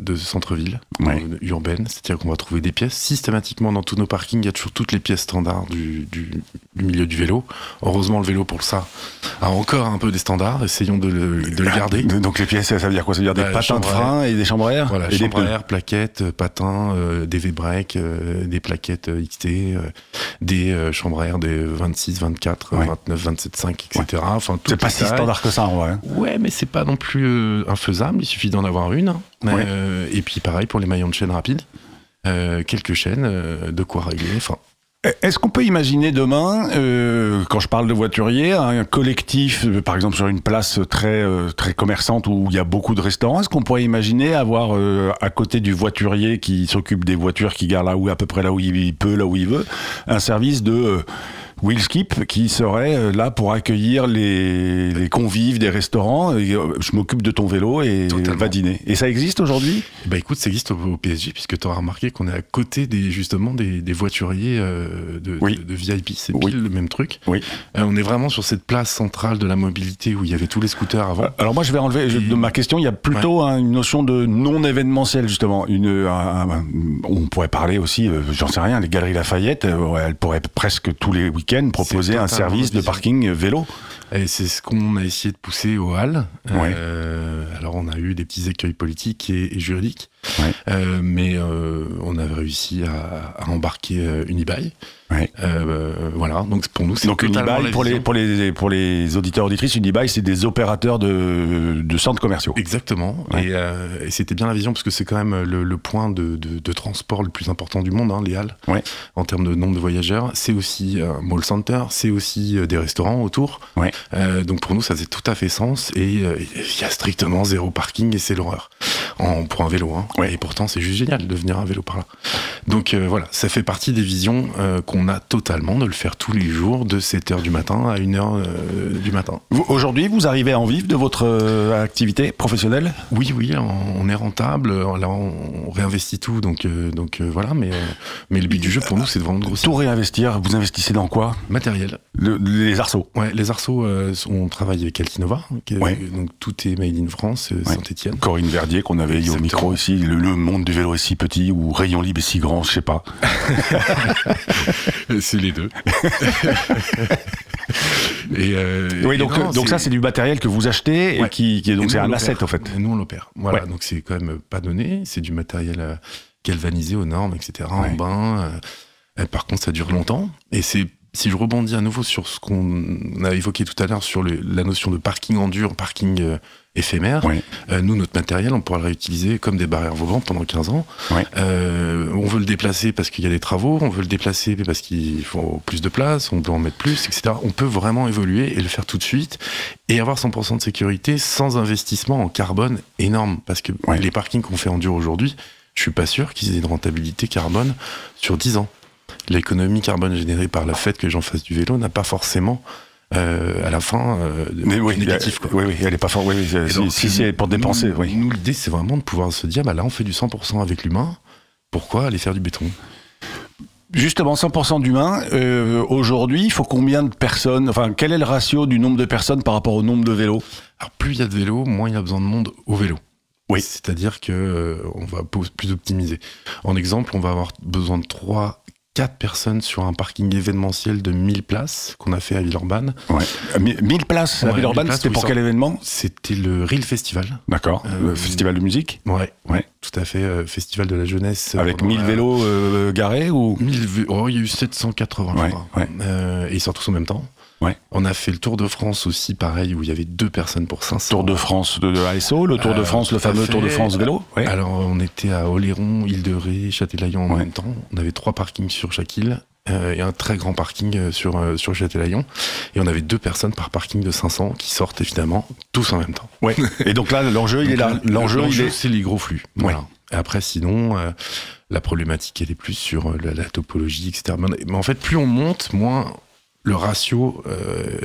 [0.00, 1.24] de centre-ville, Ouais.
[1.40, 1.86] urbaine.
[1.88, 2.94] C'est-à-dire qu'on va trouver des pièces.
[2.94, 6.42] Systématiquement, dans tous nos parkings, il y a toujours toutes les pièces standards du, du-
[6.76, 7.44] du milieu du vélo.
[7.82, 8.86] Heureusement, le vélo, pour ça,
[9.40, 10.64] a encore un peu des standards.
[10.64, 12.02] Essayons de le, de le garder.
[12.02, 13.14] Donc les pièces, ça veut dire quoi?
[13.14, 15.10] Ça veut dire des Bah, patins de frein et des chambres à air Voilà, et
[15.10, 19.46] des chambre à air, plaquettes, euh, patins, euh, des V-breaks, euh, des plaquettes euh, XT,
[19.76, 19.80] euh,
[20.40, 22.86] des chambres à air des 26, 24, euh, Ouais.
[22.86, 24.22] 29, 27, 5, etc.
[24.24, 25.90] Enfin, C'est toutes pas si standard que ça en vrai.
[25.90, 26.00] hein.
[26.16, 28.18] Ouais, mais c'est pas non plus euh, infaisable.
[28.22, 29.10] Il suffit d'en avoir une.
[29.44, 29.64] Ouais.
[29.66, 31.62] Euh, et puis pareil pour les maillons de chaîne rapides.
[32.26, 33.28] Euh, quelques chaînes,
[33.70, 34.28] de quoi régler.
[34.36, 34.54] Enfin,
[35.22, 39.96] Est-ce qu'on peut imaginer demain, euh, quand je parle de voituriers, un collectif, euh, par
[39.96, 43.40] exemple sur une place très euh, très commerçante où il y a beaucoup de restaurants,
[43.40, 44.78] est-ce qu'on pourrait imaginer avoir
[45.20, 48.44] à côté du voiturier qui s'occupe des voitures, qui gare là où à peu près
[48.44, 49.66] là où il peut, là où il veut,
[50.06, 51.04] un service de
[51.62, 56.32] euh, Wheelskip qui serait euh, là pour accueillir les, les convives des restaurants.
[56.34, 58.38] euh, je m'occupe de ton vélo et Totalement.
[58.40, 58.80] va dîner.
[58.86, 59.82] Et ça existe aujourd'hui?
[60.06, 62.86] Bah écoute, ça existe au, au PSG puisque tu auras remarqué qu'on est à côté
[62.86, 65.56] des justement des, des voituriers euh, de, Oui.
[65.56, 66.10] de, de VIP.
[66.16, 66.50] C'est Oui.
[66.50, 67.20] pile le même truc.
[67.26, 67.40] Oui.
[67.76, 70.46] Euh, on est vraiment sur cette place centrale de la mobilité où il y avait
[70.46, 71.26] tous les scooters avant.
[71.38, 74.02] Alors moi je vais enlever de ma question, il y a plutôt hein, une notion
[74.02, 75.66] de non événementiel justement.
[75.66, 76.64] Une, un- un-
[77.04, 81.28] on pourrait parler aussi, j'en sais rien, les galeries Lafayette, elles pourraient presque tous les
[81.28, 83.66] week-ends proposer un service de parking vélo.
[84.14, 86.26] Et c'est ce qu'on a essayé de pousser au Halles.
[86.50, 86.72] Ouais.
[86.76, 90.52] Euh, alors on a eu des petits écueils politiques et, et juridiques, Ouais.
[90.68, 94.72] Euh, mais euh, on avait réussi à, à embarquer Unibail.
[95.10, 95.30] Ouais.
[96.14, 98.02] Voilà, donc pour nous c'est Donc Unibail, pour les, vision.
[98.02, 102.54] pour, les, pour les auditeurs auditrices, Unibail c'est des opérateurs de, de centres commerciaux.
[102.56, 103.48] Exactement, et,
[104.06, 106.58] et c'était bien la vision parce que c'est quand même le, le point de, de-
[106.60, 108.56] de transport le plus important du monde, hein, les Halles,
[109.16, 110.30] en termes de nombre de voyageurs.
[110.34, 113.60] C'est aussi un mall center, c'est aussi des restaurants autour.
[113.76, 113.90] Ouais.
[114.14, 116.90] Euh, donc pour nous, ça faisait tout à fait sens et euh, il y a
[116.90, 118.70] strictement zéro parking et c'est l'horreur.
[119.18, 120.06] En, pour un vélo, hein.
[120.18, 120.32] Ouais.
[120.32, 122.06] Et pourtant, c'est juste génial de venir à vélo par là.
[122.66, 126.16] Donc euh, voilà, ça fait partie des visions euh, qu'on a totalement de le faire
[126.16, 129.40] tous les jours de 7h du matin à 1h du matin.
[129.68, 132.92] Aujourd'hui, vous arrivez à en vivre de votre euh, activité professionnelle?
[133.12, 134.70] Oui, oui, on, on est rentable.
[134.72, 135.32] Là, on,
[135.66, 137.54] on réinvestit tout, donc, euh, donc euh, voilà.
[137.54, 137.80] Mais, euh,
[138.30, 139.64] mais le but du jeu pour nous, c'est de vendre grossir.
[139.70, 141.36] Tout réinvestir, vous investissez dans quoi?
[141.48, 141.98] Matériel.
[142.14, 143.08] Le- Les arceaux.
[143.14, 145.96] Ouais, les arceaux, euh, on travaille avec Altinova, Ouais.
[146.14, 147.74] donc tout est made in France, euh, Ouais.
[147.74, 148.16] Saint-Etienne.
[148.16, 151.16] Corinne Verdier qu'on avait eu au micro ici, le, le monde du vélo est si
[151.16, 153.04] petit ou Rayon Libre est si grand, je sais pas.
[155.20, 155.68] c'est les deux.
[158.36, 161.22] et, euh, Oui, et donc, non, donc ça c'est du matériel que vous achetez et
[161.22, 161.28] Ouais.
[161.28, 162.62] qui, qui est donc c'est un asset en fait.
[162.74, 163.30] Et nous, on l'opère.
[163.36, 165.02] Voilà, donc c'est quand même pas donné.
[165.04, 166.00] C'est du matériel
[166.44, 167.68] galvanisé aux normes, etc.
[167.70, 168.52] En bain.
[169.30, 170.28] par contre, ça dure longtemps.
[170.50, 174.02] Et c'est si je rebondis à nouveau sur ce qu'on a évoqué tout à l'heure
[174.02, 176.38] sur le- la notion de parking en dur, parking euh,
[176.74, 177.20] éphémère,
[177.70, 180.86] euh, nous, notre matériel, on pourra le réutiliser comme des barrières volantes pendant 15 ans.
[181.36, 184.56] Euh, on veut le déplacer parce qu'il y a des travaux, on veut le déplacer
[184.56, 187.34] parce qu'il faut plus de place, on peut en mettre plus, etc.
[187.42, 189.38] On peut vraiment évoluer et le faire tout de suite
[189.90, 193.40] et avoir 100% de sécurité sans investissement en carbone énorme.
[193.44, 195.36] Parce que les parkings qu'on fait en dur aujourd'hui,
[195.74, 197.74] je suis pas sûr qu'ils aient une rentabilité carbone
[198.16, 198.68] sur 10 ans.
[199.28, 202.62] L'économie carbone générée par le fait que j'en fasse du vélo n'a pas forcément
[203.14, 205.38] euh, à la fin euh, de- Mais oui, négatif.
[205.38, 205.50] quoi.
[205.52, 206.26] oui, oui, elle est pas forte.
[206.26, 208.14] Oui, si donc, si c'est pour dépenser, nous, oui.
[208.16, 210.82] Nous, l'idée, c'est vraiment de pouvoir se dire, bah là, on fait du 100% avec
[210.84, 211.16] l'humain.
[211.70, 212.64] Pourquoi aller faire du béton?
[213.92, 215.22] Justement, 100% d'humains.
[215.34, 219.04] euh, Aujourd'hui, il faut combien de personnes Enfin, quel est le ratio du nombre de
[219.04, 220.42] personnes par rapport au nombre de vélos?
[220.78, 222.74] Alors, plus il y a de vélos, moins il y a besoin de monde au
[222.74, 222.96] vélo.
[223.50, 223.60] Oui.
[223.60, 226.18] C'est-à-dire que euh, on va plus optimiser.
[226.64, 231.12] En exemple, on va avoir besoin de 3 4 personnes sur un parking événementiel de
[231.12, 232.94] 1000 places qu'on a fait à Villeurbanne.
[233.08, 233.24] Ouais.
[233.58, 235.78] 1000 places à Ouais, Villeurbanne, 1000 places, c'était pour quel événement?
[235.80, 237.38] C'était le Real Festival.
[237.48, 237.82] D'accord.
[237.86, 239.00] Euh, le festival de musique?
[239.06, 239.64] Ouais, Ouais.
[239.80, 240.18] tout à fait.
[240.22, 241.54] euh, Festival de la jeunesse.
[241.54, 243.56] Avec pendant 1000 la- vélos euh, garés ou?
[243.60, 245.66] 1000 vé- oh, il y a eu 780, Ouais, je crois.
[245.76, 245.88] ouais.
[246.02, 247.24] Euh, et ils sortent tous en même temps.
[247.62, 247.76] Ouais.
[247.90, 250.66] On a fait le Tour de France aussi, pareil, où il y avait deux personnes
[250.66, 251.10] pour 500.
[251.10, 253.52] Tour de France de, de ASO, le Tour de Euh, France, le fameux fait.
[253.52, 254.46] Tour de France vélo Ouais.
[254.46, 257.38] Alors, on était à Oléron, Île-de-Ré, Châtelaillon en Ouais.
[257.40, 257.64] même temps.
[257.92, 259.40] On avait trois parkings sur chaque île.
[259.70, 262.24] euh, et un très grand parking euh, sur, euh, sur Châtelaillon.
[262.74, 266.14] Et on avait deux personnes par parking de 500 qui sortent évidemment tous en même
[266.14, 266.28] temps.
[266.42, 266.56] Ouais.
[266.84, 268.00] Et donc là, l'enjeu, il est là.
[268.02, 268.70] L'enjeu, il est.
[268.70, 269.44] c'est les gros flux.
[269.54, 269.84] Voilà.
[270.10, 271.12] Et après, sinon, euh,
[271.70, 274.36] la problématique, elle est plus sur la, la topologie, etc.
[274.66, 276.12] Mais en fait, plus on monte, moins
[276.64, 277.96] le ratio euh,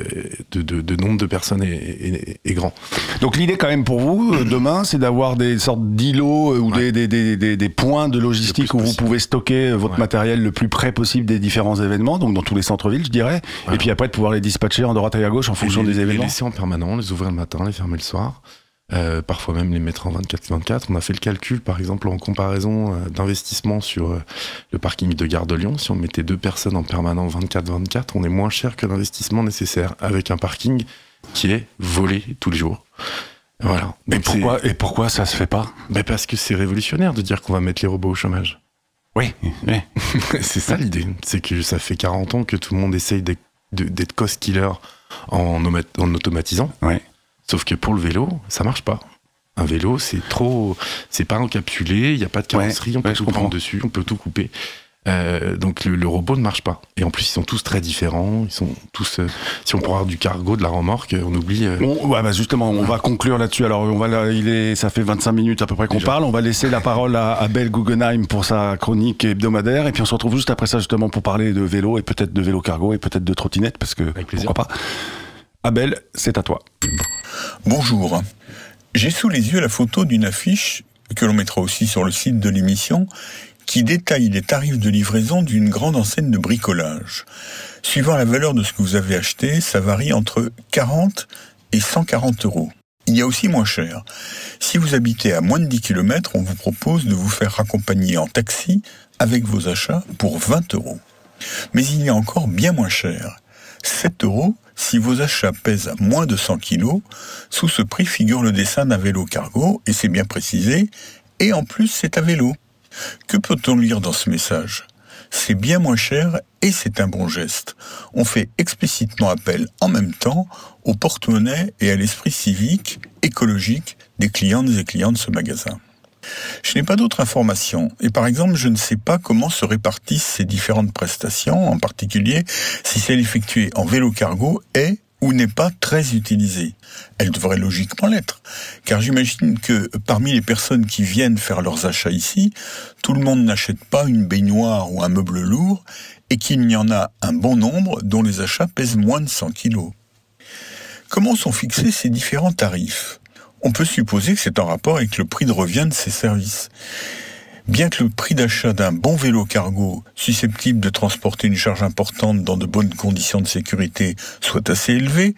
[0.50, 2.72] de, de- de nombre de personnes est, est- est grand.
[3.20, 6.72] Donc l'idée quand même pour vous, euh, demain, c'est d'avoir des sortes d'îlots euh, ou
[6.72, 6.90] Ouais.
[6.90, 10.00] des, des, des, des- des points de logistique où vous pouvez stocker euh, votre Ouais.
[10.00, 13.42] matériel le plus près possible des différents événements, donc dans tous les centres-villes, je dirais.
[13.64, 13.76] Voilà.
[13.76, 15.86] Et puis après, de pouvoir les dispatcher en droite et à gauche en fonction Et
[15.86, 16.24] les, des les événements.
[16.24, 18.42] laisser en permanent, les ouvrir le matin, les fermer le soir.
[18.94, 20.84] Euh, parfois même les mettre en 24-24.
[20.88, 24.22] On a fait le calcul, par exemple, en comparaison euh, d'investissement sur euh,
[24.72, 25.76] le parking de Gare de Lyon.
[25.76, 29.94] Si on mettait deux personnes en permanent 24-24, on est moins cher que l'investissement nécessaire
[30.00, 30.84] avec un parking
[31.34, 32.86] qui est volé tous les jours.
[33.60, 33.94] Voilà.
[34.24, 35.70] Pourquoi, et pourquoi ça se fait pas?
[35.90, 38.58] Ben Parce que c'est révolutionnaire de dire qu'on va mettre les robots au chômage.
[39.16, 39.34] Oui.
[39.66, 39.80] oui.
[40.40, 41.06] c'est ça l'idée.
[41.26, 43.40] C'est que ça fait 40 ans que tout le monde essaye d'être
[43.72, 44.70] de- d'être cost killer
[45.28, 46.70] en, oma- en automatisant.
[46.80, 47.02] Ouais.
[47.50, 49.00] Sauf que pour le vélo, ça marche pas.
[49.56, 50.76] Un vélo, c'est trop.
[51.10, 53.80] C'est pas encapsulé, il n'y a pas de carrosserie, on peut ouais, tout prendre dessus,
[53.84, 54.50] on peut tout couper.
[55.06, 56.82] Euh, donc le, le robot ne marche pas.
[56.98, 58.42] Et en plus, ils sont tous très différents.
[58.44, 59.20] Ils sont tous.
[59.20, 59.26] euh,
[59.64, 61.64] si on pourrait avoir du cargo, de la remorque, on oublie.
[61.64, 63.64] euh, ouais, bah justement, on va conclure là-dessus.
[63.64, 66.24] Alors, on va, là, il est, ça fait 25 minutes à peu près qu'on parle.
[66.24, 70.04] On va laisser la parole à Abel Guggenheim pour sa chronique hebdomadaire, et puis on
[70.06, 72.92] se retrouve juste après ça justement pour parler de vélo et peut-être de vélo cargo
[72.92, 74.46] et peut-être de trottinette parce que Avec plaisir.
[74.52, 74.74] pourquoi pas.
[75.62, 76.58] Abel, c'est à toi.
[77.66, 78.22] Bonjour.
[78.94, 82.40] J'ai sous les yeux la photo d'une affiche que l'on mettra aussi sur le site
[82.40, 83.06] de l'émission
[83.66, 87.26] qui détaille les tarifs de livraison d'une grande enseigne de bricolage.
[87.82, 91.28] Suivant la valeur de ce que vous avez acheté, ça varie entre 40
[91.72, 92.70] et 140 euros.
[93.06, 94.04] Il y a aussi moins cher.
[94.58, 98.16] Si vous habitez à moins de 10 km, on vous propose de vous faire accompagner
[98.16, 98.82] en taxi
[99.18, 100.98] avec vos achats pour 20 euros.
[101.74, 103.36] Mais il y a encore bien moins cher.
[103.82, 107.02] 7 euros si vos achats pèsent moins de 100 kg.
[107.50, 110.88] Sous ce prix figure le dessin d'un vélo cargo, et c'est bien précisé,
[111.40, 112.54] et en plus c'est à vélo.
[113.26, 114.86] Que peut-on lire dans ce message?
[115.30, 117.76] C'est bien moins cher et c'est un bon geste.
[118.14, 120.46] On fait explicitement appel en même temps
[120.84, 125.78] au porte-monnaie et à l'esprit civique, écologique des clientes et clients de ce magasin.
[126.62, 130.24] Je n'ai pas d'autres informations et par exemple je ne sais pas comment se répartissent
[130.24, 132.44] ces différentes prestations, en particulier
[132.84, 136.74] si celle effectuée en vélo cargo est ou n'est pas très utilisée.
[137.18, 138.40] Elle devrait logiquement l'être,
[138.84, 142.52] car j'imagine que parmi les personnes qui viennent faire leurs achats ici,
[143.02, 145.84] tout le monde n'achète pas une baignoire ou un meuble lourd
[146.30, 149.50] et qu'il y en a un bon nombre dont les achats pèsent moins de 100
[149.50, 149.90] kilos.
[151.08, 153.17] Comment sont fixés ces différents tarifs?
[153.62, 156.68] On peut supposer que c'est en rapport avec le prix de revient de ces services.
[157.68, 162.42] Bien que le prix d'achat d'un bon vélo cargo, susceptible de transporter une charge importante
[162.42, 165.34] dans de bonnes conditions de sécurité, soit assez élevé,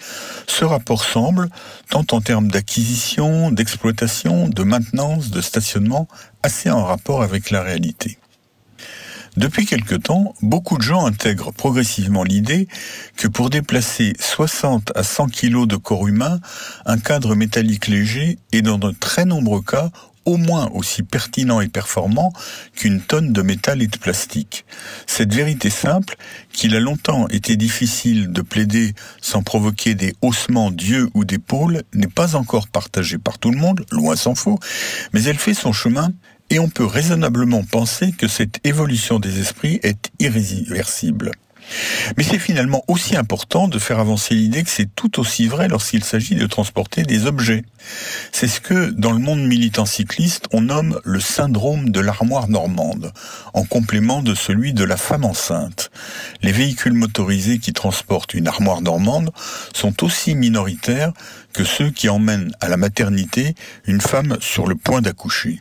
[0.47, 1.49] ce rapport semble,
[1.89, 6.07] tant en termes d'acquisition, d'exploitation, de maintenance, de stationnement,
[6.45, 8.17] assez en rapport avec la réalité.
[9.37, 12.69] Depuis quelque temps, beaucoup de gens intègrent progressivement l'idée
[13.17, 16.41] que pour déplacer 60 à 100 kg de corps humain,
[16.85, 19.91] un cadre métallique léger est dans de très nombreux cas
[20.25, 22.33] au moins aussi pertinent et performant
[22.75, 24.65] qu'une tonne de métal et de plastique.
[25.07, 26.17] Cette vérité simple,
[26.53, 32.07] qu'il a longtemps été difficile de plaider sans provoquer des haussements d'yeux ou d'épaules, n'est
[32.07, 34.59] pas encore partagée par tout le monde, loin s'en faut,
[35.13, 36.13] mais elle fait son chemin
[36.51, 41.33] et on peut raisonnablement penser que cette évolution des esprits est irréversible.
[42.17, 46.03] Mais c'est finalement aussi important de faire avancer l'idée que c'est tout aussi vrai lorsqu'il
[46.03, 47.65] s'agit de transporter des objets.
[48.33, 53.13] C'est ce que, dans le monde militant cycliste, on nomme le syndrome de l'armoire normande,
[53.55, 55.91] en complément de celui de la femme enceinte.
[56.43, 59.31] Les véhicules motorisés qui transportent une armoire normande
[59.73, 61.13] sont aussi minoritaires
[61.53, 63.55] que ceux qui emmènent à la maternité
[63.87, 65.61] une femme sur le point d'accoucher.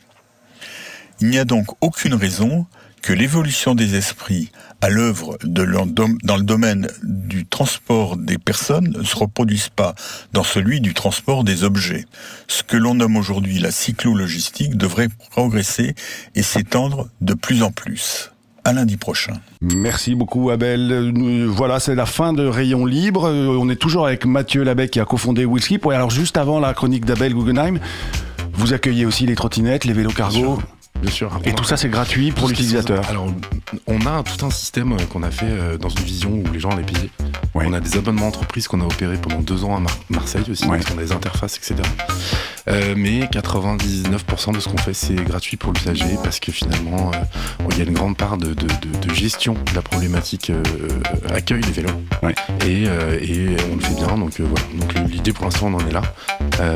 [1.21, 2.65] Il n'y a donc aucune raison
[3.01, 4.51] que l'évolution des esprits
[4.81, 9.95] à l'œuvre dans le domaine du transport des personnes ne se reproduise pas
[10.33, 12.05] dans celui du transport des objets.
[12.47, 15.95] Ce que l'on nomme aujourd'hui la cyclo-logistique devrait progresser
[16.35, 18.31] et s'étendre de plus en plus.
[18.65, 19.33] À lundi prochain.
[19.61, 21.13] Merci beaucoup Abel.
[21.47, 23.25] Voilà, c'est la fin de Rayon Libre.
[23.25, 25.45] Euh, On est toujours avec Mathieu Labec qui a cofondé.
[25.45, 25.61] Ouais,
[25.95, 27.79] alors juste avant la chronique d'Abel Guggenheim,
[28.53, 30.59] vous accueillez aussi les trottinettes, les vélos cargo.
[31.01, 31.31] Bien sûr.
[31.45, 33.07] Et tout ça, c'est gratuit pour l'utilisateur.
[33.09, 33.27] Alors,
[33.87, 36.71] on a tout un système qu'on a fait euh, dans une vision où les gens
[36.71, 37.09] allaient payer.
[37.55, 37.65] Ouais.
[37.67, 40.65] On a des abonnements entreprises qu'on a opérés pendant deux ans à Mar- Marseille aussi,
[40.67, 40.77] Ouais.
[40.77, 41.75] parce qu'on a des interfaces, etc.
[42.67, 47.63] Euh, mais 99% de ce qu'on fait, c'est gratuit pour l'usager parce que finalement, euh,
[47.71, 50.61] il y a une grande part de, de- de- de gestion de la problématique euh,
[51.33, 51.89] accueil des vélos.
[52.21, 52.35] Ouais.
[52.67, 54.65] Et, et on le fait bien, donc voilà.
[54.77, 56.01] Donc l'idée pour l'instant, on en est là.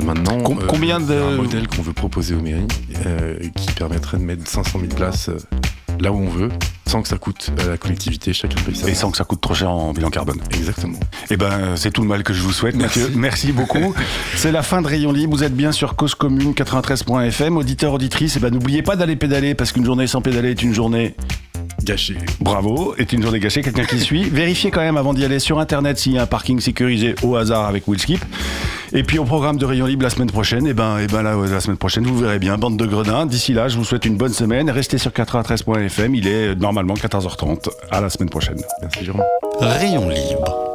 [0.03, 2.67] Maintenant, Com- combien de- un modèle qu'on veut proposer aux mairies
[3.55, 3.67] qui
[4.17, 5.38] de mettre 500 000 places euh,
[5.99, 6.49] là où on veut,
[6.88, 8.89] sans que ça coûte à la collectivité, chacun paye ça.
[8.89, 10.39] Et sans que ça coûte trop cher en bilan carbone.
[10.52, 10.99] Exactement.
[11.30, 13.12] Eh ben, c'est tout le mal que je vous souhaite, Mathieu.
[13.15, 13.93] Merci beaucoup.
[14.36, 15.36] c'est la fin de Rayon Libre.
[15.36, 17.58] Vous êtes bien sur Cause Commune 93.fm.
[17.58, 20.73] Auditeur, auditrice, eh ben, n'oubliez pas d'aller pédaler parce qu'une journée sans pédaler est une
[20.73, 21.15] journée
[21.84, 22.17] Gâché.
[22.39, 24.24] Bravo, est une journée gâchée, quelqu'un qui suit.
[24.32, 27.36] Vérifiez quand même avant d'y aller sur internet s'il y a un parking sécurisé au
[27.36, 28.24] hasard avec Willskip.
[28.93, 31.36] Et puis au programme de Rayon Libre la semaine prochaine, et ben, et ben là,
[31.36, 33.26] la semaine prochaine, vous verrez bien, bande de gredins.
[33.26, 34.69] D'ici là, je vous souhaite une bonne semaine.
[34.69, 37.69] Restez sur 93.fm, il est normalement 14h30.
[37.91, 38.62] À la semaine prochaine.
[38.82, 39.24] Merci Jérôme.
[39.60, 40.72] Rayon libre